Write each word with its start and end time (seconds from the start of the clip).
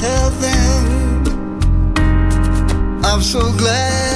Tell 0.00 0.30
them. 0.30 1.24
I'm 3.02 3.22
so 3.22 3.40
glad 3.56 4.15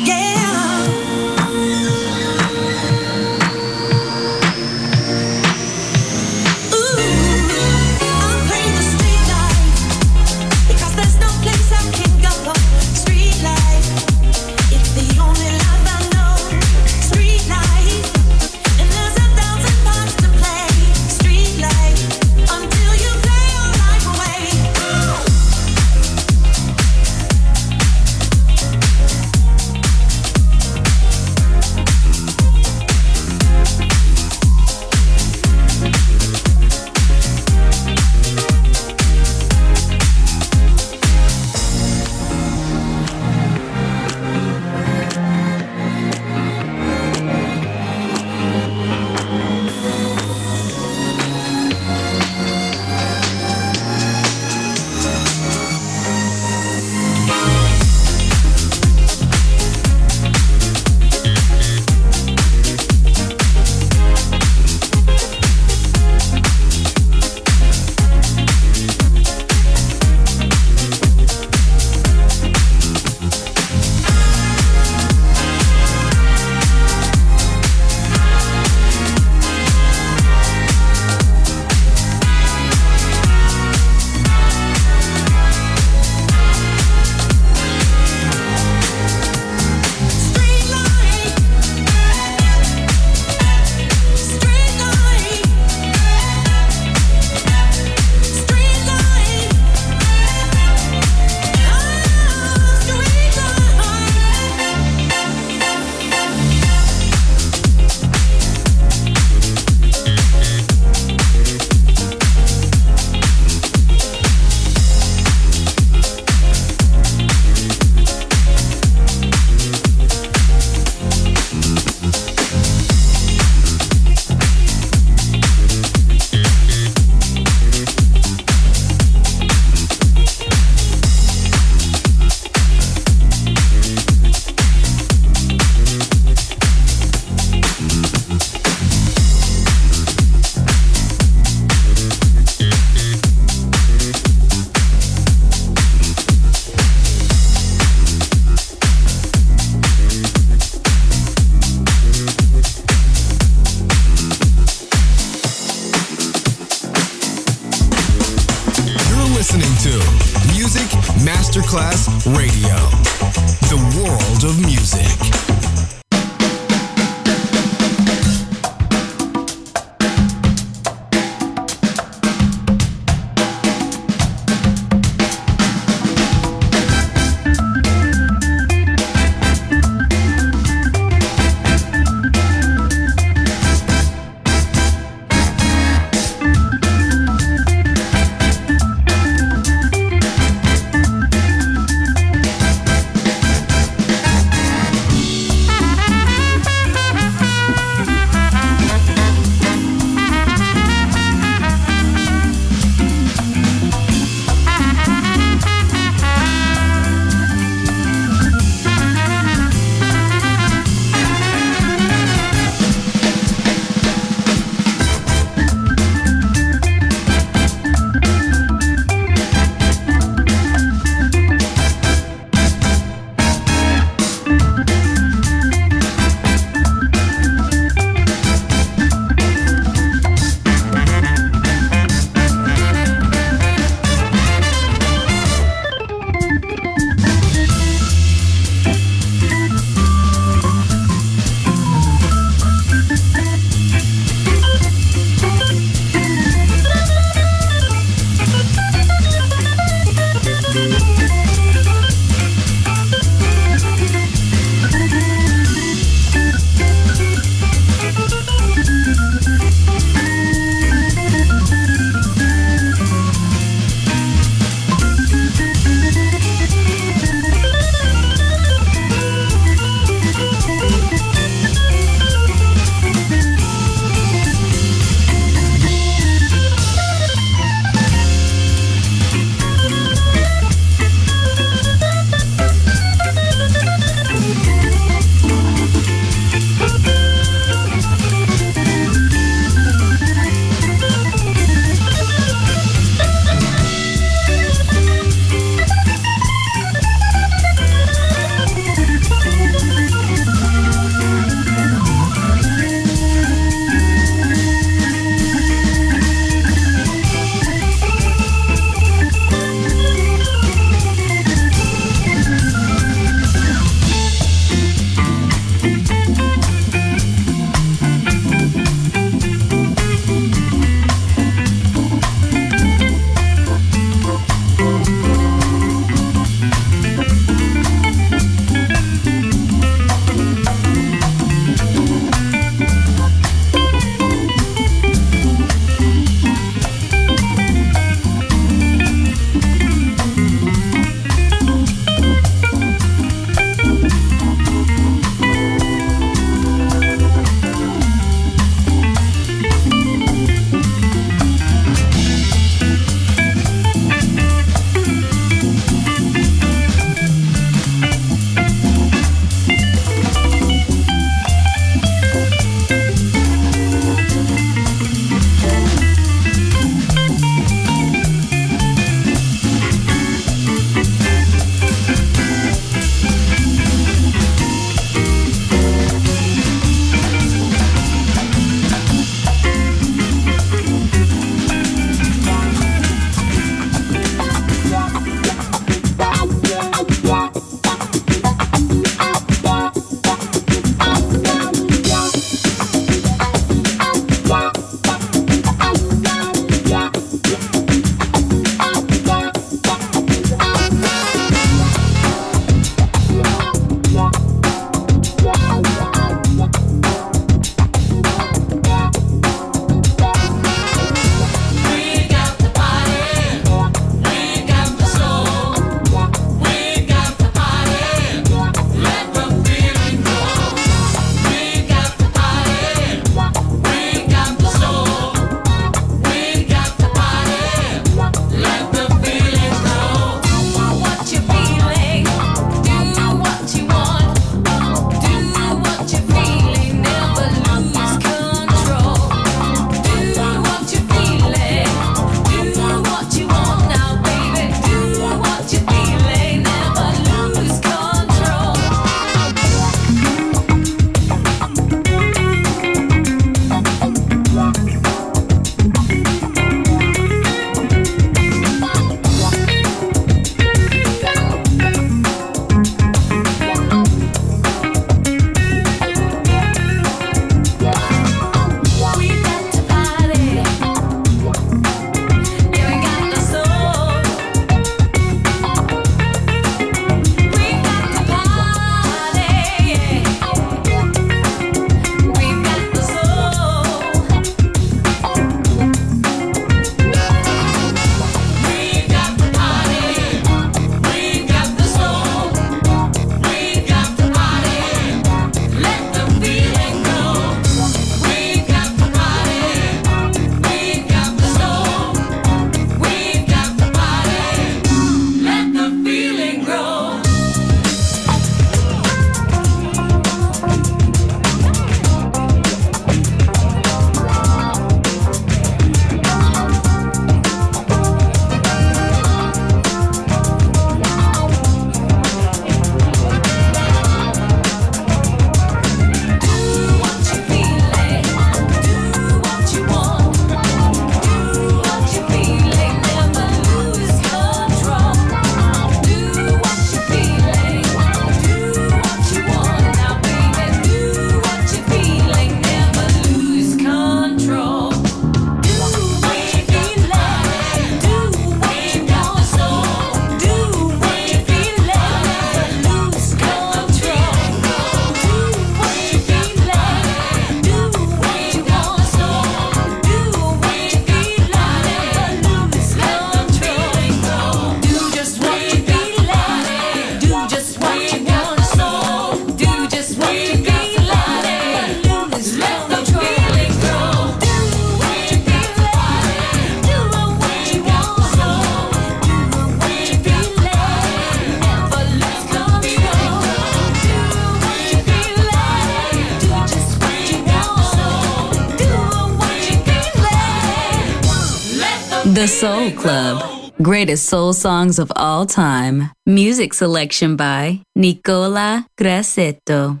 Soul 592.48 592.90
Club. 592.92 593.72
Greatest 593.82 594.26
soul 594.26 594.54
songs 594.54 594.98
of 594.98 595.12
all 595.14 595.44
time. 595.44 596.10
Music 596.24 596.72
selection 596.72 597.36
by 597.36 597.82
Nicola 597.94 598.86
Grassetto. 598.98 600.00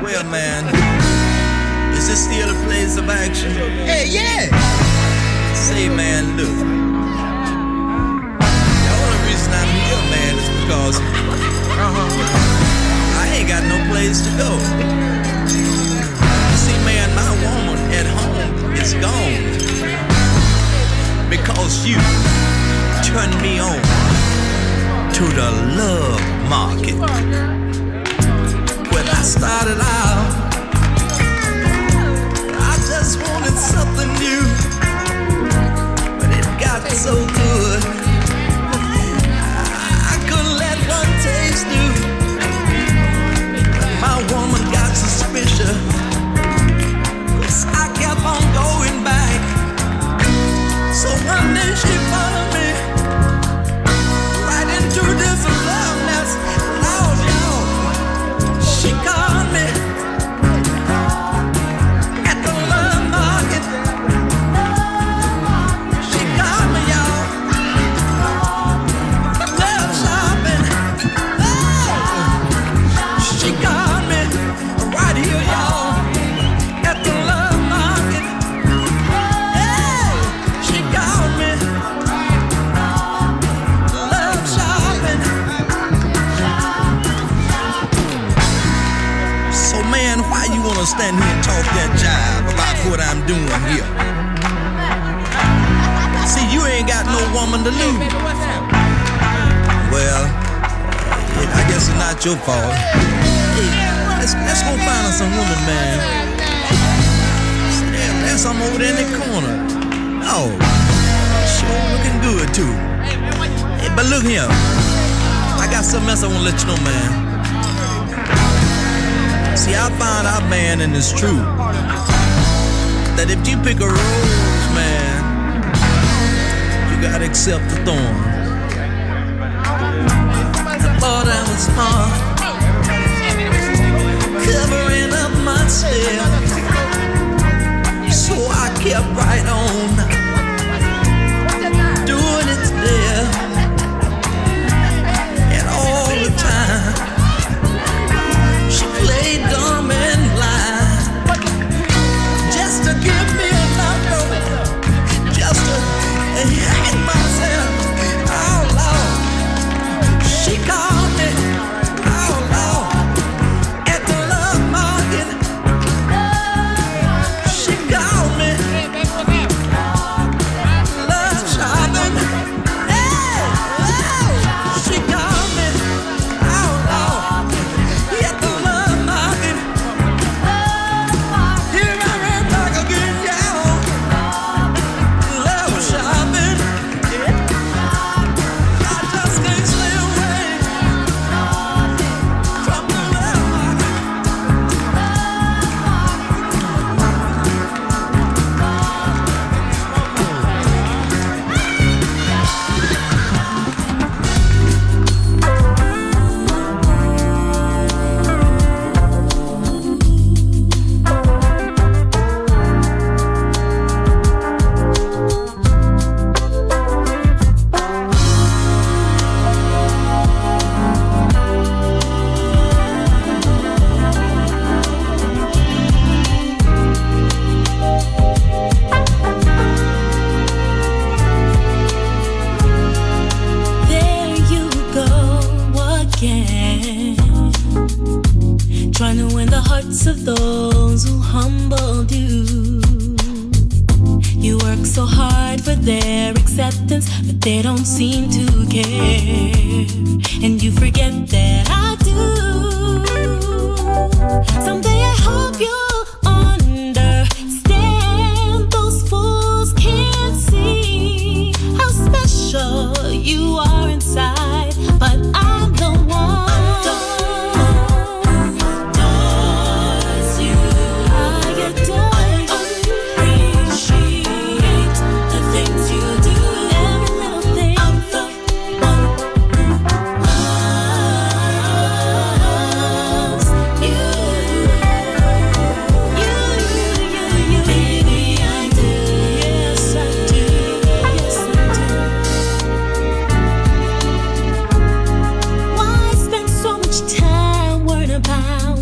Well, 0.00 0.24
man, 0.24 0.64
is 1.94 2.06
this 2.08 2.24
still 2.24 2.48
a 2.48 2.64
place 2.64 2.96
of 2.96 3.10
action? 3.10 3.50
Hey, 3.50 4.06
yeah. 4.08 4.47
The 6.38 6.44
only 8.94 9.18
reason 9.26 9.50
I'm 9.50 9.72
here, 9.74 10.02
man, 10.14 10.38
is 10.38 10.48
because 10.62 10.96
uh-huh, 11.02 12.06
I 13.18 13.26
ain't 13.34 13.48
got 13.48 13.64
no 13.66 13.74
place 13.90 14.22
to 14.22 14.30
go. 14.38 14.54
See, 16.62 16.78
man, 16.86 17.10
my 17.18 17.32
woman 17.42 17.78
at 17.90 18.06
home 18.06 18.70
is 18.78 18.94
gone 19.02 19.50
because 21.28 21.84
you 21.84 21.98
turned 23.02 23.34
me 23.42 23.58
on 23.58 23.82
to 25.14 25.24
the 25.34 25.50
love 25.74 26.22
market. 26.48 26.94
When 28.94 29.08
I 29.08 29.22
started 29.22 29.80
out, 29.80 30.54
I 32.62 32.76
just 32.86 33.18
wanted 33.26 33.58
something 33.58 34.17
so 37.08 37.37
not 102.18 102.24
your 102.24 102.36
fault. 102.42 102.74
Hey, 103.54 103.70
let's, 104.18 104.34
let's 104.34 104.62
go 104.62 104.74
find 104.82 105.06
us 105.06 105.18
some 105.18 105.30
woman, 105.30 105.60
man. 105.66 105.98
See, 107.70 107.86
there, 107.94 108.12
there's 108.26 108.42
some 108.42 108.60
over 108.60 108.78
there 108.78 108.90
in 108.90 108.96
the 108.96 109.18
corner. 109.18 109.54
Oh, 110.26 110.50
sure 111.46 111.82
looking 111.94 112.18
good 112.22 112.52
too. 112.52 112.72
Hey, 113.78 113.90
but 113.94 114.06
look 114.06 114.24
here, 114.24 114.48
I 114.48 115.68
got 115.70 115.84
something 115.84 116.10
else 116.10 116.24
I 116.24 116.26
wanna 116.26 116.42
let 116.42 116.60
you 116.60 116.66
know, 116.66 116.76
man. 116.82 117.10
See, 119.56 119.74
I 119.74 119.88
found 119.98 120.26
out, 120.26 120.42
man, 120.50 120.80
and 120.80 120.96
it's 120.96 121.12
true, 121.12 121.38
that 123.14 123.28
if 123.30 123.46
you 123.46 123.56
pick 123.62 123.78
a 123.80 123.86
rose, 123.86 124.68
man, 124.74 125.22
you 126.90 127.00
gotta 127.00 127.26
accept 127.26 127.68
the 127.70 127.76
thorn. 127.84 128.37
I 131.26 131.42
was 131.50 131.64
smart, 131.66 132.38
covering 134.46 135.12
up 135.12 135.32
so 138.12 138.34
I 138.34 138.68
kept 138.80 139.08
right 139.16 139.46
on 139.48 140.17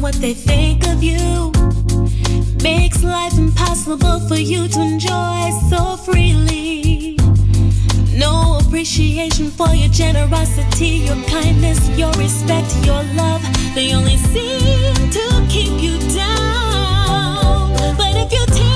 what 0.06 0.14
they 0.20 0.34
think 0.34 0.86
of 0.86 1.02
you. 1.02 1.50
Makes 2.62 3.02
life 3.02 3.36
impossible 3.36 4.20
for 4.28 4.36
you 4.36 4.68
to 4.68 4.80
enjoy 4.80 5.50
so 5.68 5.96
freely. 5.96 7.16
No 8.14 8.60
appreciation 8.60 9.50
for 9.50 9.70
your 9.74 9.88
generosity, 9.88 11.08
your 11.08 11.20
kindness, 11.24 11.80
your 11.98 12.12
respect, 12.12 12.70
your 12.86 13.02
love. 13.20 13.42
They 13.74 13.94
only 13.94 14.16
seem 14.16 14.94
to 15.10 15.26
keep 15.48 15.74
you 15.82 15.98
down. 16.14 17.74
But 17.96 18.14
if 18.14 18.32
you 18.32 18.46
take 18.54 18.75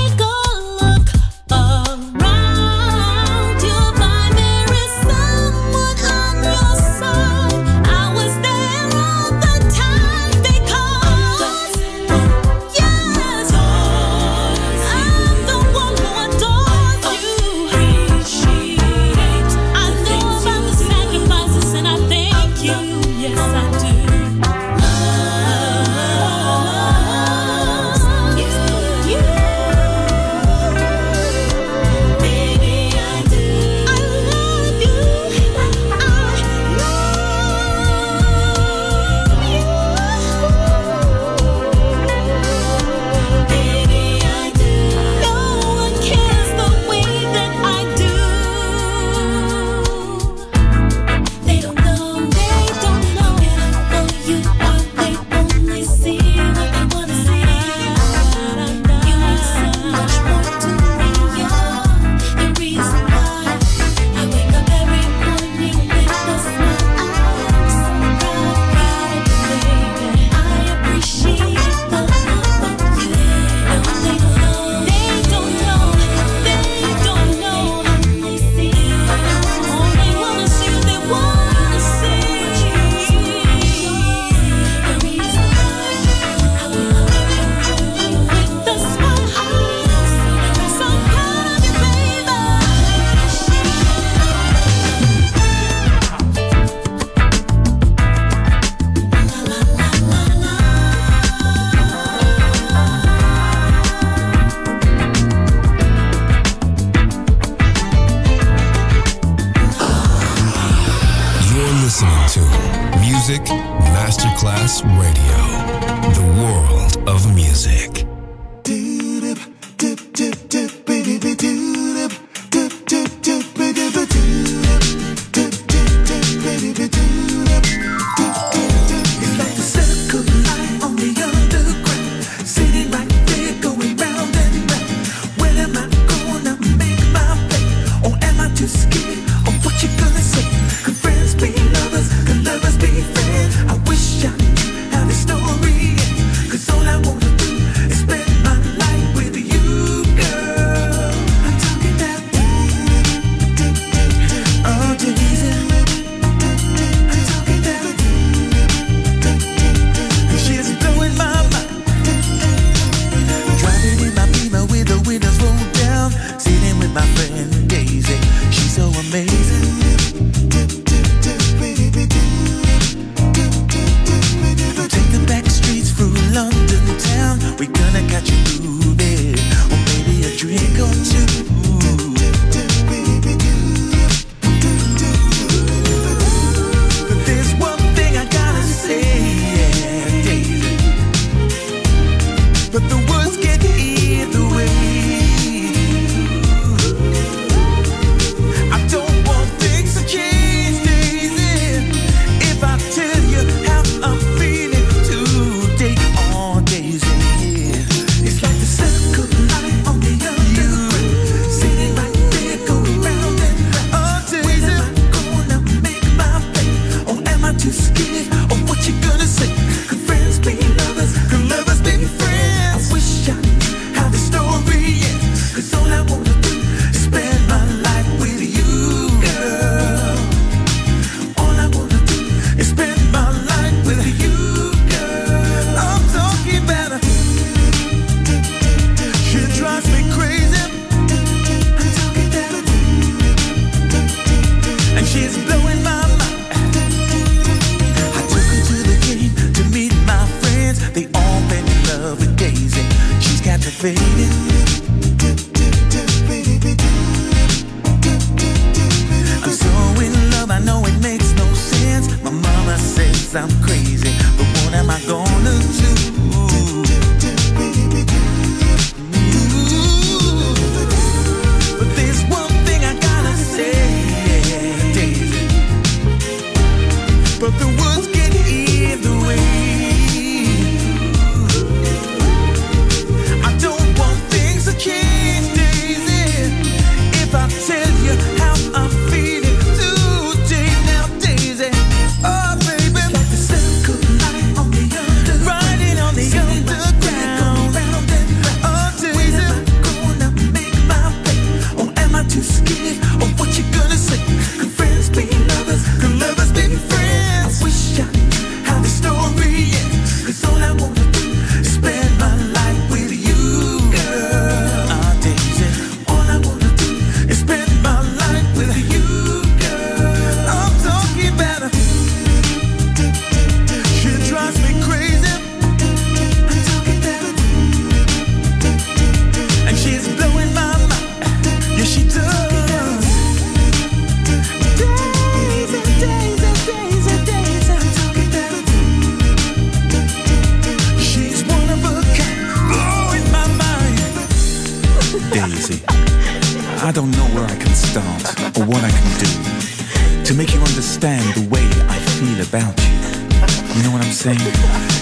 start 347.91 348.57
or 348.57 348.63
what 348.63 348.81
I 348.81 348.89
can 348.89 349.19
do 349.19 350.23
to 350.23 350.33
make 350.33 350.53
you 350.53 350.61
understand 350.61 351.25
the 351.35 351.49
way 351.49 351.65
I 351.89 351.99
feel 352.15 352.39
about 352.47 352.79
you. 352.79 353.75
You 353.75 353.83
know 353.83 353.91
what 353.91 354.05
I'm 354.05 354.13
saying? 354.13 354.39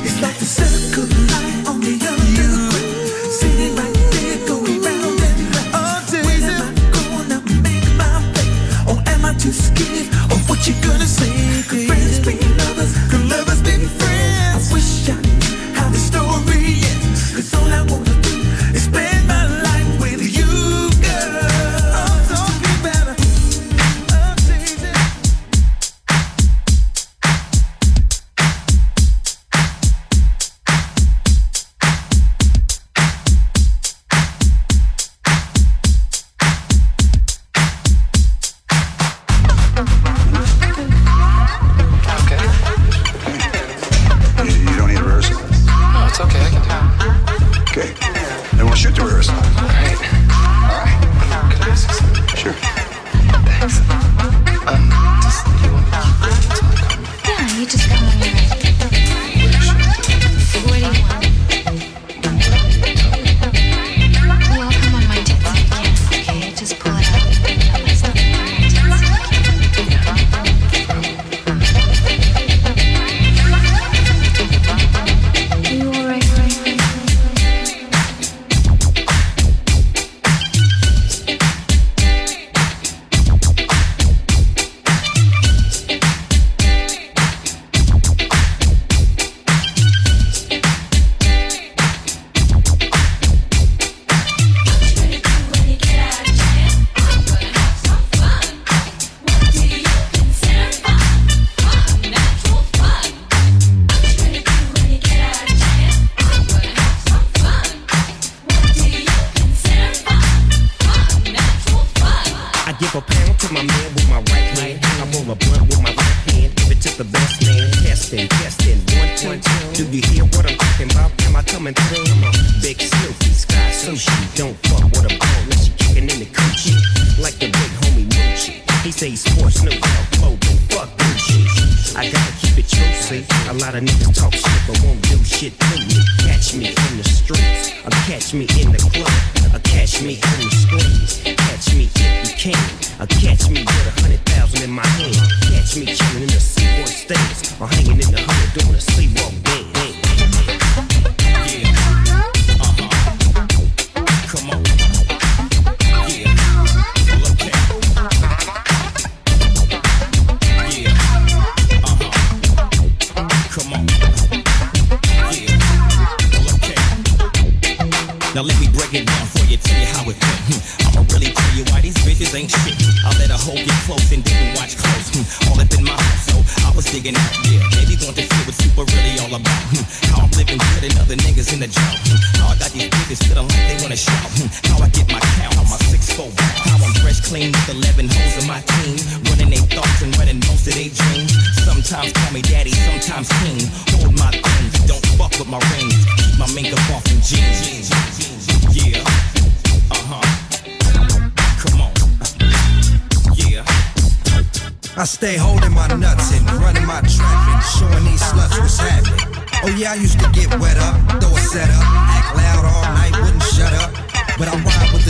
It's 0.04 0.20
like 0.24 0.36
the 0.38 0.46
circle. 0.46 1.19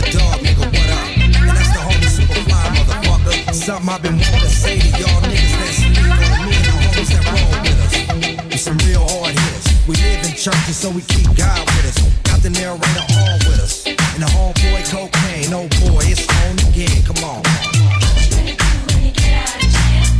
the 0.00 0.18
dog, 0.18 0.40
nigga, 0.40 0.64
what 0.64 0.90
up? 0.96 1.08
And 1.20 1.34
that's 1.34 1.70
the 1.76 1.80
homie 1.84 2.08
Superfly, 2.08 2.64
motherfucker. 2.76 3.52
Something 3.52 3.88
I've 3.88 4.02
been 4.02 4.16
wanting 4.16 4.40
to 4.40 4.48
say 4.48 4.78
to 4.80 4.88
y'all 4.98 5.20
niggas 5.22 5.54
That's 5.60 5.76
sleep 5.76 6.08
on 6.08 6.48
me 6.48 6.56
and 6.56 6.64
the 6.64 6.74
homies 6.80 7.10
that 7.12 7.24
roll 7.28 7.52
with 7.60 7.84
us. 7.84 7.92
We 8.50 8.56
some 8.56 8.78
real 8.88 9.04
hard 9.04 9.34
hitters. 9.36 9.66
We 9.88 9.94
live 9.96 10.24
in 10.24 10.32
churches, 10.36 10.76
so 10.76 10.90
we 10.90 11.02
keep 11.02 11.28
God 11.36 11.60
with 11.76 11.90
us. 11.90 11.98
Got 12.24 12.40
the 12.42 12.50
narrator 12.50 13.04
all 13.18 13.36
with 13.44 13.60
us. 13.60 13.86
And 13.86 14.22
the 14.22 14.30
homeboy 14.30 14.82
cocaine, 14.88 15.52
oh 15.52 15.68
boy, 15.84 16.04
it's 16.08 16.24
on 16.44 16.56
again. 16.70 17.02
Come 17.04 17.20
on. 17.24 17.42
When 18.32 19.04
you 19.04 19.12
get 19.12 19.36
out 19.36 19.56
of 19.56 19.68
jail. 19.68 20.19